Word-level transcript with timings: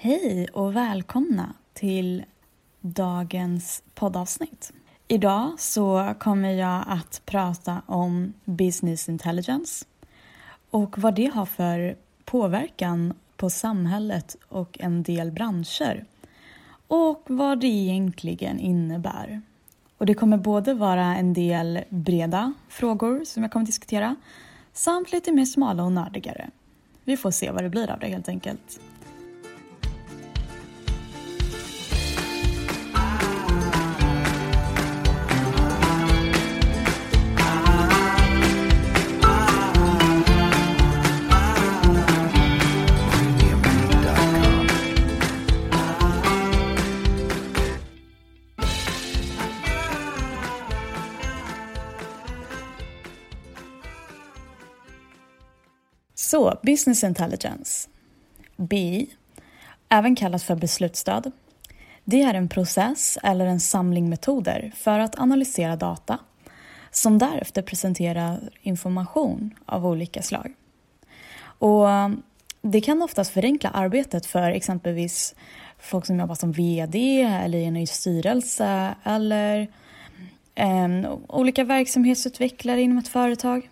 Hej 0.00 0.46
och 0.52 0.76
välkomna 0.76 1.54
till 1.72 2.24
dagens 2.80 3.82
poddavsnitt. 3.94 4.72
Idag 5.08 5.54
så 5.58 6.14
kommer 6.18 6.52
jag 6.52 6.84
att 6.86 7.22
prata 7.24 7.82
om 7.86 8.32
business 8.44 9.08
intelligence 9.08 9.84
och 10.70 10.98
vad 10.98 11.14
det 11.14 11.26
har 11.26 11.46
för 11.46 11.96
påverkan 12.24 13.14
på 13.36 13.50
samhället 13.50 14.36
och 14.48 14.80
en 14.80 15.02
del 15.02 15.30
branscher 15.30 16.04
och 16.88 17.22
vad 17.26 17.60
det 17.60 17.66
egentligen 17.66 18.58
innebär. 18.58 19.42
Och 19.98 20.06
det 20.06 20.14
kommer 20.14 20.36
både 20.36 20.74
vara 20.74 21.16
en 21.16 21.32
del 21.32 21.80
breda 21.88 22.52
frågor 22.68 23.24
som 23.24 23.42
jag 23.42 23.52
kommer 23.52 23.64
att 23.64 23.66
diskutera 23.66 24.16
samt 24.72 25.12
lite 25.12 25.32
mer 25.32 25.44
smala 25.44 25.84
och 25.84 25.92
nördigare. 25.92 26.50
Vi 27.04 27.16
får 27.16 27.30
se 27.30 27.50
vad 27.50 27.62
det 27.62 27.70
blir 27.70 27.90
av 27.90 27.98
det 27.98 28.06
helt 28.06 28.28
enkelt. 28.28 28.80
Så, 56.30 56.58
Business 56.62 57.04
Intelligence, 57.04 57.88
BI, 58.56 59.10
även 59.88 60.16
kallat 60.16 60.42
för 60.42 60.54
beslutsstöd. 60.54 61.32
Det 62.04 62.22
är 62.22 62.34
en 62.34 62.48
process 62.48 63.18
eller 63.22 63.46
en 63.46 63.60
samling 63.60 64.08
metoder 64.08 64.72
för 64.76 64.98
att 64.98 65.18
analysera 65.18 65.76
data 65.76 66.18
som 66.90 67.18
därefter 67.18 67.62
presenterar 67.62 68.50
information 68.62 69.54
av 69.66 69.86
olika 69.86 70.22
slag. 70.22 70.54
Och 71.40 71.90
eh, 71.90 72.08
det 72.62 72.80
kan 72.80 73.02
oftast 73.02 73.30
förenkla 73.30 73.70
arbetet 73.70 74.26
för 74.26 74.50
exempelvis 74.50 75.34
folk 75.78 76.06
som 76.06 76.18
jobbar 76.18 76.34
som 76.34 76.52
VD 76.52 77.22
eller 77.22 77.58
i 77.58 77.64
en 77.64 77.74
ny 77.74 77.86
styrelse 77.86 78.94
eller 79.04 79.68
eh, 80.54 81.12
olika 81.28 81.64
verksamhetsutvecklare 81.64 82.82
inom 82.82 82.98
ett 82.98 83.08
företag. 83.08 83.68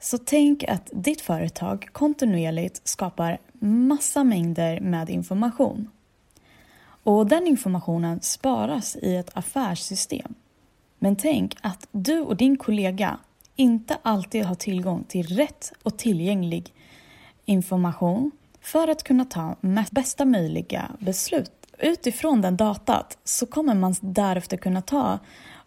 Så 0.00 0.18
tänk 0.18 0.64
att 0.64 0.90
ditt 0.92 1.20
företag 1.20 1.88
kontinuerligt 1.92 2.88
skapar 2.88 3.38
massa 3.60 4.24
mängder 4.24 4.80
med 4.80 5.10
information. 5.10 5.90
Och 7.02 7.26
den 7.26 7.46
informationen 7.46 8.20
sparas 8.20 8.96
i 8.96 9.16
ett 9.16 9.30
affärssystem. 9.36 10.34
Men 10.98 11.16
tänk 11.16 11.56
att 11.60 11.88
du 11.90 12.20
och 12.20 12.36
din 12.36 12.56
kollega 12.56 13.18
inte 13.56 13.98
alltid 14.02 14.44
har 14.44 14.54
tillgång 14.54 15.04
till 15.08 15.26
rätt 15.26 15.72
och 15.82 15.98
tillgänglig 15.98 16.74
information 17.44 18.30
för 18.60 18.88
att 18.88 19.02
kunna 19.02 19.24
ta 19.24 19.56
bästa 19.90 20.24
möjliga 20.24 20.90
beslut. 20.98 21.52
Utifrån 21.78 22.40
den 22.40 22.56
datat 22.56 23.18
så 23.24 23.46
kommer 23.46 23.74
man 23.74 23.94
därefter 24.00 24.56
kunna 24.56 24.82
ta 24.82 25.18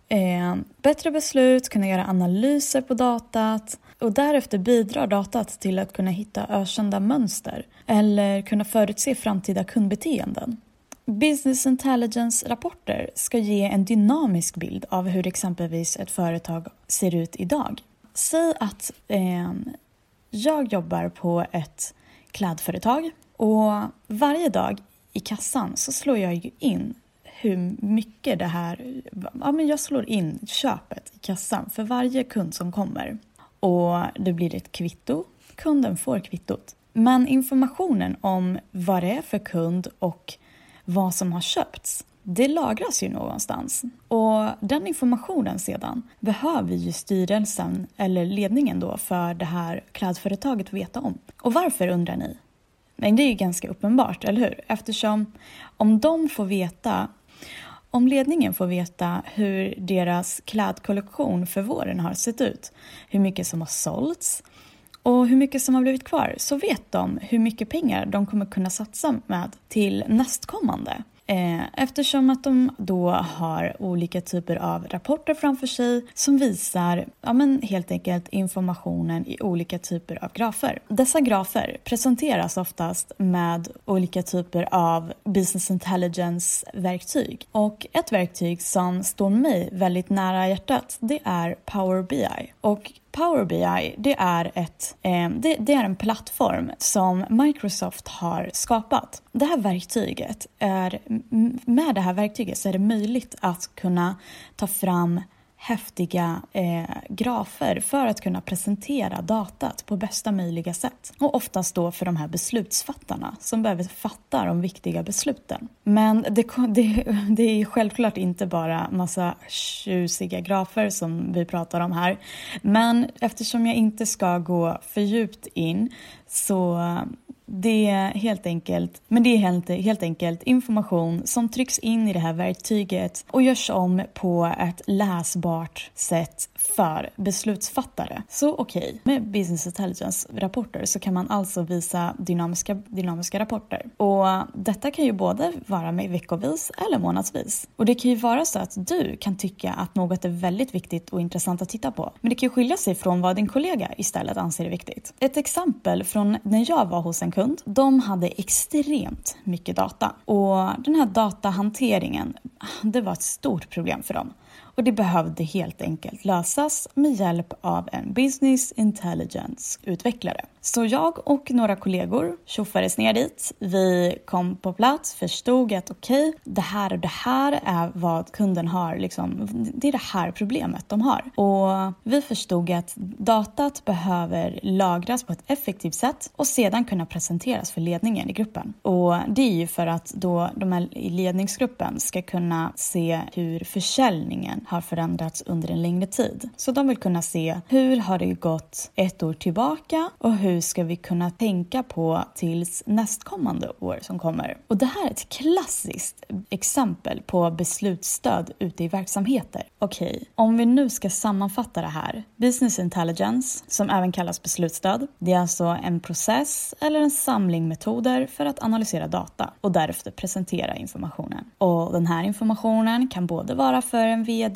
eh, 0.08 0.56
bättre 0.82 1.12
beslut, 1.12 1.70
kunna 1.70 1.88
göra 1.88 2.06
analyser 2.06 2.82
på 2.82 2.94
datat 2.94 3.80
och 4.02 4.12
därefter 4.12 4.58
bidrar 4.58 5.08
datat 5.08 5.60
till 5.60 5.80
att 5.80 5.94
kunna 5.94 6.12
hitta 6.12 6.48
ökända 6.48 7.00
mönster 7.00 7.66
eller 7.88 8.42
kunna 8.42 8.66
förutse 8.66 9.16
framtida 9.16 9.64
kundbeteenden. 9.64 10.58
Business 11.06 11.66
intelligence-rapporter 11.66 13.10
ska 13.16 13.38
ge 13.38 13.64
en 13.64 13.86
dynamisk 13.86 14.56
bild 14.56 14.86
av 14.90 15.08
hur 15.08 15.28
exempelvis 15.28 15.98
ett 15.98 16.12
företag 16.12 16.68
ser 16.88 17.16
ut 17.16 17.36
idag. 17.36 17.82
Säg 18.14 18.54
att 18.60 18.92
eh, 19.08 19.52
jag 20.30 20.74
jobbar 20.74 21.10
på 21.10 21.46
ett 21.52 21.94
klädföretag 22.32 23.12
och 23.38 23.72
varje 24.08 24.50
dag 24.50 24.82
i 25.14 25.20
kassan 25.20 25.78
så 25.78 25.92
slår 25.92 26.18
jag 26.18 26.36
ju 26.36 26.52
in 26.60 26.94
hur 27.24 27.76
mycket 27.80 28.40
det 28.40 28.46
här... 28.46 29.02
Ja, 29.42 29.52
men 29.52 29.68
jag 29.68 29.80
slår 29.80 30.10
in 30.10 30.40
köpet 30.48 31.12
i 31.16 31.20
kassan 31.20 31.70
för 31.70 31.84
varje 31.84 32.24
kund 32.24 32.54
som 32.54 32.72
kommer. 32.72 33.18
Och 33.62 34.04
det 34.16 34.34
blir 34.34 34.56
ett 34.56 34.72
kvitto. 34.72 35.24
Kunden 35.56 35.98
får 35.98 36.20
kvittot. 36.20 36.76
Men 36.94 37.28
informationen 37.28 38.16
om 38.22 38.60
vad 38.72 39.04
det 39.04 39.12
är 39.12 39.22
för 39.22 39.40
kund 39.40 39.88
och 40.00 40.34
vad 40.86 41.16
som 41.16 41.34
har 41.34 41.42
köpts, 41.42 42.06
det 42.24 42.48
lagras 42.48 43.04
ju 43.04 43.10
någonstans. 43.10 43.84
Och 44.08 44.50
den 44.60 44.88
informationen 44.88 45.60
sedan 45.60 46.04
behöver 46.20 46.76
ju 46.76 46.92
styrelsen 46.92 47.88
eller 47.98 48.26
ledningen 48.26 48.80
då 48.80 48.98
för 48.98 49.34
det 49.34 49.46
här 49.46 49.84
klädföretaget 49.92 50.74
veta 50.74 51.00
om. 51.00 51.18
Och 51.42 51.54
varför 51.54 51.88
undrar 51.88 52.16
ni? 52.16 52.38
Men 52.96 53.16
det 53.16 53.24
är 53.24 53.28
ju 53.28 53.34
ganska 53.34 53.68
uppenbart, 53.68 54.24
eller 54.24 54.42
hur? 54.42 54.60
Eftersom 54.68 55.34
om 55.78 56.00
de 56.00 56.30
får 56.30 56.46
veta 56.46 57.08
om 57.92 58.08
ledningen 58.08 58.54
får 58.54 58.68
veta 58.68 59.22
hur 59.26 59.76
deras 59.78 60.42
klädkollektion 60.46 61.48
för 61.48 61.62
våren 61.62 62.00
har 62.00 62.14
sett 62.14 62.42
ut, 62.42 62.72
hur 63.10 63.20
mycket 63.20 63.48
som 63.48 63.62
har 63.62 63.68
sålts 63.68 64.44
och 65.04 65.28
hur 65.28 65.36
mycket 65.36 65.62
som 65.62 65.76
har 65.76 65.82
blivit 65.82 66.04
kvar 66.04 66.36
så 66.38 66.58
vet 66.58 66.92
de 66.92 67.20
hur 67.22 67.40
mycket 67.40 67.70
pengar 67.70 68.06
de 68.06 68.26
kommer 68.26 68.46
kunna 68.46 68.70
satsa 68.70 69.16
med 69.28 69.52
till 69.68 70.04
nästkommande. 70.08 71.04
Eh, 71.32 71.62
eftersom 71.74 72.30
att 72.30 72.44
de 72.44 72.72
då 72.78 73.10
har 73.10 73.76
olika 73.80 74.22
typer 74.22 74.56
av 74.56 74.88
rapporter 74.88 75.34
framför 75.34 75.68
sig 75.68 76.06
som 76.14 76.38
visar 76.38 77.06
ja, 77.22 77.34
men 77.34 77.62
helt 77.62 77.92
enkelt 77.92 78.28
informationen 78.30 79.28
i 79.28 79.38
olika 79.42 79.80
typer 79.80 80.24
av 80.24 80.34
grafer. 80.34 80.80
Dessa 80.88 81.20
grafer 81.20 81.78
presenteras 81.84 82.58
oftast 82.58 83.12
med 83.18 83.68
olika 83.86 84.24
typer 84.24 84.68
av 84.72 85.14
business 85.24 85.72
intelligence-verktyg. 85.72 87.48
Och 87.52 87.88
ett 87.94 88.12
verktyg 88.12 88.62
som 88.62 89.04
står 89.04 89.30
mig 89.30 89.70
väldigt 89.72 90.10
nära 90.10 90.48
hjärtat 90.48 90.98
det 91.00 91.20
är 91.24 91.56
Power 91.66 92.04
BI. 92.04 92.54
Och 92.62 92.92
Power 93.12 93.46
BI 93.46 93.96
det 93.98 94.16
är, 94.20 94.52
ett, 94.56 94.96
eh, 95.02 95.30
det, 95.30 95.56
det, 95.60 95.74
är 95.74 95.84
en 95.84 95.96
plattform 95.96 96.72
som 96.78 97.26
Microsoft 97.30 98.08
har 98.08 98.50
skapat. 98.54 99.22
Det 99.32 99.46
här 99.46 99.58
verktyget 99.58 100.48
är, 100.60 101.00
med 101.66 101.96
det 101.96 102.02
här 102.02 102.14
verktyget 102.14 102.58
så 102.58 102.70
är 102.70 102.74
det 102.74 102.80
möjligt 102.80 103.36
att 103.40 103.76
kunna 103.76 104.16
ta 104.56 104.68
fram 104.68 105.22
häftiga 105.64 106.42
eh, 106.54 106.90
grafer 107.10 107.80
för 107.80 108.08
att 108.08 108.22
kunna 108.22 108.42
presentera 108.42 109.22
datat 109.22 109.86
på 109.86 109.98
bästa 109.98 110.32
möjliga 110.32 110.74
sätt. 110.74 111.14
Och 111.20 111.36
oftast 111.36 111.76
då 111.76 111.92
för 111.92 112.06
de 112.06 112.16
här 112.16 112.28
beslutsfattarna 112.28 113.36
som 113.40 113.64
behöver 113.64 113.84
fatta 113.84 114.46
de 114.46 114.62
viktiga 114.62 115.04
besluten. 115.04 115.68
Men 115.84 116.26
det, 116.30 116.46
det, 116.68 117.04
det 117.30 117.44
är 117.44 117.66
självklart 117.66 118.18
inte 118.18 118.46
bara 118.46 118.90
massa 118.92 119.36
tjusiga 119.50 120.40
grafer 120.40 120.90
som 120.90 121.34
vi 121.34 121.46
pratar 121.46 121.82
om 121.82 121.92
här. 121.92 122.18
Men 122.62 123.10
eftersom 123.20 123.68
jag 123.68 123.76
inte 123.76 124.06
ska 124.06 124.38
gå 124.38 124.78
för 124.82 125.02
djupt 125.02 125.48
in 125.54 125.90
så 126.32 126.78
eh, 126.80 127.04
det 127.54 127.88
är 127.88 128.08
helt 128.08 128.46
enkelt, 128.46 129.02
men 129.08 129.24
det 129.24 129.30
är 129.30 129.38
helt, 129.38 129.70
helt 129.70 130.04
enkelt 130.04 130.44
information 130.44 131.22
som 131.26 131.50
trycks 131.50 131.80
in 131.80 132.08
i 132.08 132.14
det 132.14 132.20
här 132.20 132.34
verktyget 132.34 133.26
och 133.32 133.42
görs 133.42 133.70
om 133.70 134.02
på 134.14 134.54
ett 134.60 134.82
läsbart 134.88 135.92
sätt 135.96 136.50
för 136.56 137.10
beslutsfattare. 137.16 138.24
Så 138.30 138.56
okej, 138.56 138.82
okay, 138.82 139.00
med 139.04 139.32
Business 139.32 139.68
Intelligence-rapporter 139.68 140.86
så 140.86 141.00
kan 141.00 141.14
man 141.14 141.30
alltså 141.30 141.62
visa 141.62 142.16
dynamiska, 142.18 142.74
dynamiska 142.74 143.40
rapporter. 143.40 143.86
Och 143.98 144.26
detta 144.54 144.92
kan 144.92 145.06
ju 145.06 145.12
både 145.12 145.54
vara 145.68 145.92
med 145.92 146.10
veckovis 146.10 146.72
eller 146.88 147.00
månadsvis. 147.00 147.68
Och 147.76 147.86
det 147.86 147.96
kan 147.96 148.12
ju 148.12 148.18
vara 148.18 148.46
så 148.46 148.60
att 148.60 148.88
du 148.88 149.18
kan 149.18 149.38
tycka 149.38 149.74
att 149.74 149.96
något 149.96 150.26
är 150.26 150.30
väldigt 150.30 150.76
viktigt 150.76 151.10
och 151.10 151.22
intressant 151.22 151.62
att 151.62 151.70
titta 151.70 151.92
på. 151.92 152.14
Men 152.22 152.30
det 152.30 152.36
kan 152.36 152.48
ju 152.48 152.54
skilja 152.54 152.78
sig 152.78 152.96
från 152.96 153.22
vad 153.22 153.36
din 153.36 153.48
kollega 153.48 153.94
istället 153.98 154.38
anser 154.38 154.66
är 154.66 154.70
viktigt. 154.70 155.14
Ett 155.20 155.38
exempel 155.38 156.04
från 156.04 156.21
när 156.24 156.70
jag 156.70 156.86
var 156.86 157.02
hos 157.02 157.22
en 157.22 157.32
kund. 157.32 157.62
De 157.66 158.00
hade 158.00 158.28
extremt 158.28 159.38
mycket 159.44 159.76
data 159.76 160.16
och 160.26 160.70
den 160.78 160.96
här 160.96 161.06
datahanteringen, 161.06 162.34
det 162.82 163.02
var 163.02 163.14
ett 163.14 163.22
stort 163.22 163.70
problem 163.70 164.04
för 164.04 164.14
dem. 164.14 164.34
Och 164.82 164.86
det 164.86 164.92
behövde 164.92 165.44
helt 165.44 165.82
enkelt 165.82 166.26
lösas 166.26 166.88
med 166.94 167.14
hjälp 167.14 167.54
av 167.62 167.90
en 167.92 168.14
business 168.14 168.72
intelligence-utvecklare. 168.72 170.46
Så 170.64 170.86
jag 170.86 171.28
och 171.28 171.52
några 171.52 171.76
kollegor 171.76 172.38
tjoffades 172.46 172.98
ner 172.98 173.14
dit. 173.14 173.54
Vi 173.60 174.18
kom 174.26 174.56
på 174.56 174.74
plats, 174.74 175.16
förstod 175.16 175.74
att 175.74 175.92
okej, 175.92 176.30
okay, 176.30 176.40
det 176.44 176.62
här 176.62 176.94
och 176.94 177.00
det 177.00 177.08
här 177.08 177.60
är 177.66 177.92
vad 177.94 178.32
kunden 178.32 178.68
har, 178.68 178.98
liksom, 178.98 179.48
det 179.74 179.88
är 179.88 179.92
det 179.92 180.02
här 180.14 180.32
problemet 180.32 180.90
de 180.90 181.02
har. 181.02 181.32
Och 181.36 181.94
vi 182.04 182.22
förstod 182.22 182.72
att 182.72 182.94
datat 183.18 183.86
behöver 183.86 184.60
lagras 184.64 185.24
på 185.24 185.34
ett 185.34 185.44
effektivt 185.48 185.96
sätt 185.96 186.32
och 186.36 186.48
sedan 186.48 186.86
kunna 186.86 187.06
presenteras 187.06 187.72
för 187.72 187.82
ledningen 187.82 188.30
i 188.30 188.34
gruppen. 188.34 188.74
Och 188.82 189.16
det 189.28 189.42
är 189.42 189.54
ju 189.54 189.68
för 189.68 189.88
att 189.88 190.14
då 190.14 190.50
de 190.56 190.72
här 190.72 190.98
i 190.98 191.10
ledningsgruppen 191.10 192.00
ska 192.00 192.22
kunna 192.22 192.74
se 192.76 193.22
hur 193.34 193.64
försäljningen 193.64 194.66
har 194.72 194.82
förändrats 194.82 195.44
under 195.46 195.72
en 195.72 195.82
längre 195.82 196.08
tid. 196.08 196.50
Så 196.58 196.72
de 196.72 196.88
vill 196.88 196.98
kunna 196.98 197.22
se 197.22 197.60
hur 197.68 197.98
har 197.98 198.20
det 198.20 198.34
gått 198.34 198.92
ett 198.96 199.24
år 199.24 199.34
tillbaka 199.34 200.10
och 200.18 200.36
hur 200.36 200.62
ska 200.62 200.84
vi 200.84 200.96
kunna 200.96 201.32
tänka 201.32 201.84
på 201.84 202.24
tills 202.36 202.84
nästkommande 202.86 203.72
år 203.80 204.00
som 204.02 204.20
kommer? 204.20 204.58
Och 204.68 204.78
det 204.78 204.86
här 204.86 205.08
är 205.08 205.12
ett 205.12 205.30
klassiskt 205.30 206.24
exempel 206.50 207.22
på 207.22 207.52
beslutsstöd 207.52 208.52
ute 208.60 208.84
i 208.84 208.88
verksamheter. 208.88 209.64
Okej, 209.80 210.12
okay, 210.12 210.26
om 210.36 210.58
vi 210.58 210.66
nu 210.66 210.90
ska 210.90 211.10
sammanfatta 211.10 211.82
det 211.82 211.88
här. 211.88 212.24
Business 212.36 212.80
intelligence, 212.80 213.64
som 213.68 213.90
även 213.90 214.12
kallas 214.12 214.42
beslutsstöd, 214.42 215.08
det 215.20 215.34
är 215.34 215.40
alltså 215.40 215.78
en 215.84 216.00
process 216.00 216.76
eller 216.80 217.00
en 217.00 217.12
samling 217.12 217.68
metoder 217.68 218.28
för 218.28 218.46
att 218.46 218.64
analysera 218.64 219.08
data 219.08 219.54
och 219.62 219.72
därefter 219.72 220.12
presentera 220.12 220.76
informationen. 220.76 221.46
Och 221.58 221.94
den 221.94 222.08
här 222.08 222.24
informationen 222.24 223.08
kan 223.08 223.26
både 223.26 223.56
vara 223.56 223.82
för 223.82 224.08
en 224.08 224.24
VD 224.24 224.51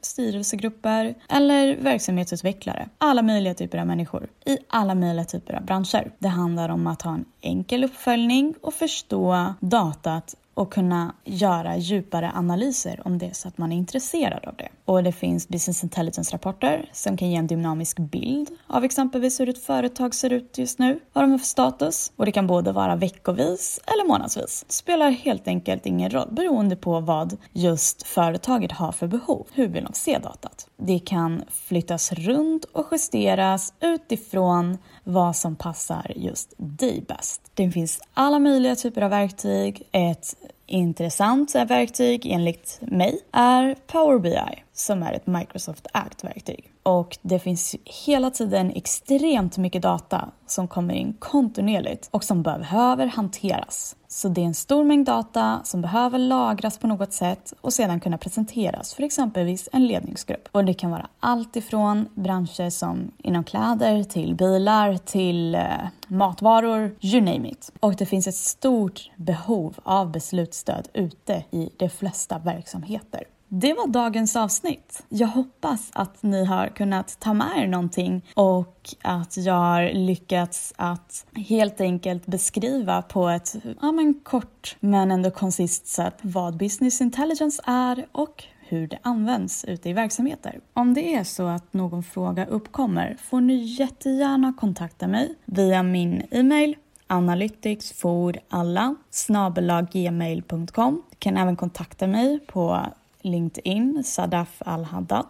styrelsegrupper 0.00 1.14
eller 1.28 1.76
verksamhetsutvecklare. 1.76 2.88
Alla 2.98 3.22
möjliga 3.22 3.54
typer 3.54 3.78
av 3.78 3.86
människor 3.86 4.28
i 4.46 4.58
alla 4.68 4.94
möjliga 4.94 5.24
typer 5.24 5.54
av 5.54 5.64
branscher. 5.64 6.12
Det 6.18 6.28
handlar 6.28 6.68
om 6.68 6.86
att 6.86 7.02
ha 7.02 7.14
en 7.14 7.24
enkel 7.40 7.84
uppföljning 7.84 8.54
och 8.62 8.74
förstå 8.74 9.54
datat 9.60 10.34
och 10.54 10.72
kunna 10.72 11.14
göra 11.24 11.76
djupare 11.76 12.32
analyser 12.34 13.00
om 13.04 13.18
det 13.18 13.36
så 13.36 13.48
att 13.48 13.58
man 13.58 13.72
är 13.72 13.76
intresserad 13.76 14.44
av 14.44 14.54
det. 14.56 14.68
Och 14.88 15.02
det 15.02 15.12
finns 15.12 15.48
business 15.48 15.82
intelligence-rapporter 15.82 16.90
som 16.92 17.16
kan 17.16 17.30
ge 17.30 17.36
en 17.36 17.46
dynamisk 17.46 17.98
bild 17.98 18.50
av 18.66 18.84
exempelvis 18.84 19.40
hur 19.40 19.48
ett 19.48 19.64
företag 19.64 20.14
ser 20.14 20.32
ut 20.32 20.58
just 20.58 20.78
nu, 20.78 21.00
vad 21.12 21.24
de 21.24 21.30
har 21.30 21.38
för 21.38 21.46
status. 21.46 22.12
Och 22.16 22.26
det 22.26 22.32
kan 22.32 22.46
både 22.46 22.72
vara 22.72 22.96
veckovis 22.96 23.80
eller 23.86 24.08
månadsvis. 24.08 24.64
Det 24.66 24.72
spelar 24.72 25.10
helt 25.10 25.48
enkelt 25.48 25.86
ingen 25.86 26.10
roll 26.10 26.28
beroende 26.30 26.76
på 26.76 27.00
vad 27.00 27.36
just 27.52 28.06
företaget 28.06 28.72
har 28.72 28.92
för 28.92 29.06
behov. 29.06 29.46
Hur 29.52 29.68
vill 29.68 29.84
de 29.84 29.92
se 29.92 30.18
datat? 30.18 30.68
Det 30.76 30.98
kan 30.98 31.42
flyttas 31.50 32.12
runt 32.12 32.64
och 32.64 32.86
justeras 32.90 33.72
utifrån 33.80 34.78
vad 35.04 35.36
som 35.36 35.56
passar 35.56 36.12
just 36.16 36.54
dig 36.56 37.04
bäst. 37.08 37.40
Det 37.54 37.70
finns 37.70 38.00
alla 38.14 38.38
möjliga 38.38 38.76
typer 38.76 39.02
av 39.02 39.10
verktyg. 39.10 39.82
Ett 39.92 40.34
intressant 40.68 41.54
verktyg 41.54 42.26
enligt 42.26 42.78
mig 42.80 43.20
är 43.32 43.76
Power 43.86 44.18
BI 44.18 44.62
som 44.72 45.02
är 45.02 45.12
ett 45.12 45.26
Microsoft 45.26 45.86
Act-verktyg. 45.92 46.70
Och 46.88 47.18
det 47.22 47.38
finns 47.38 47.76
hela 47.84 48.30
tiden 48.30 48.70
extremt 48.70 49.58
mycket 49.58 49.82
data 49.82 50.28
som 50.46 50.68
kommer 50.68 50.94
in 50.94 51.16
kontinuerligt 51.18 52.08
och 52.10 52.24
som 52.24 52.42
behöver 52.42 53.06
hanteras. 53.06 53.96
Så 54.08 54.28
det 54.28 54.40
är 54.40 54.44
en 54.44 54.54
stor 54.54 54.84
mängd 54.84 55.06
data 55.06 55.60
som 55.64 55.80
behöver 55.80 56.18
lagras 56.18 56.78
på 56.78 56.86
något 56.86 57.12
sätt 57.12 57.52
och 57.60 57.72
sedan 57.72 58.00
kunna 58.00 58.18
presenteras 58.18 58.94
för 58.94 59.02
exempelvis 59.02 59.68
en 59.72 59.86
ledningsgrupp. 59.86 60.48
Och 60.52 60.64
det 60.64 60.74
kan 60.74 60.90
vara 60.90 61.08
allt 61.20 61.56
ifrån 61.56 62.08
branscher 62.14 62.70
som 62.70 63.10
inom 63.18 63.44
kläder 63.44 64.04
till 64.04 64.34
bilar 64.34 64.96
till 64.96 65.54
eh, 65.54 65.62
matvaror, 66.06 66.96
you 67.00 67.20
name 67.20 67.48
it. 67.48 67.72
Och 67.80 67.96
det 67.96 68.06
finns 68.06 68.26
ett 68.26 68.34
stort 68.34 69.10
behov 69.16 69.74
av 69.82 70.12
beslutsstöd 70.12 70.88
ute 70.92 71.44
i 71.50 71.70
de 71.76 71.88
flesta 71.88 72.38
verksamheter. 72.38 73.24
Det 73.50 73.72
var 73.72 73.86
dagens 73.86 74.36
avsnitt. 74.36 75.02
Jag 75.08 75.28
hoppas 75.28 75.90
att 75.92 76.22
ni 76.22 76.44
har 76.44 76.68
kunnat 76.68 77.20
ta 77.20 77.34
med 77.34 77.52
er 77.56 77.66
någonting 77.66 78.24
och 78.34 78.94
att 79.02 79.36
jag 79.36 79.54
har 79.54 79.90
lyckats 79.92 80.72
att 80.76 81.26
helt 81.48 81.80
enkelt 81.80 82.26
beskriva 82.26 83.02
på 83.02 83.28
ett 83.28 83.56
ja, 83.80 83.92
men 83.92 84.14
kort 84.14 84.76
men 84.80 85.10
ändå 85.10 85.30
koncist 85.30 85.86
sätt 85.86 86.14
vad 86.22 86.56
business 86.56 87.00
intelligence 87.00 87.62
är 87.66 88.06
och 88.12 88.44
hur 88.60 88.86
det 88.88 88.98
används 89.02 89.64
ute 89.64 89.88
i 89.88 89.92
verksamheter. 89.92 90.60
Om 90.74 90.94
det 90.94 91.14
är 91.14 91.24
så 91.24 91.46
att 91.46 91.72
någon 91.72 92.02
fråga 92.02 92.46
uppkommer 92.46 93.16
får 93.22 93.40
ni 93.40 93.54
jättegärna 93.54 94.52
kontakta 94.60 95.08
mig 95.08 95.34
via 95.44 95.82
min 95.82 96.22
e-mail 96.30 96.76
analyticsforalla 97.06 98.94
snabelaggmail.com 99.10 101.02
Du 101.10 101.16
kan 101.18 101.36
även 101.36 101.56
kontakta 101.56 102.06
mig 102.06 102.38
på 102.40 102.86
LinkedIn, 103.22 104.04
Sadaf 104.04 104.56
Al-Haddad. 104.58 105.26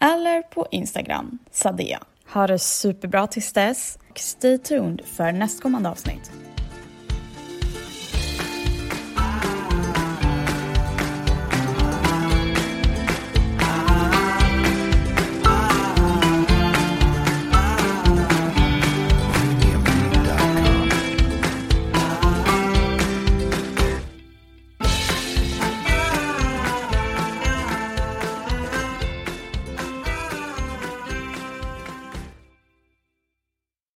Eller 0.00 0.42
på 0.42 0.66
Instagram, 0.70 1.38
Sadea. 1.50 2.00
Ha 2.26 2.46
det 2.46 2.58
superbra 2.58 3.26
tills 3.26 3.52
dess. 3.52 3.98
Stay 4.14 4.58
tuned 4.58 5.00
för 5.04 5.32
nästkommande 5.32 5.88
avsnitt. 5.88 6.33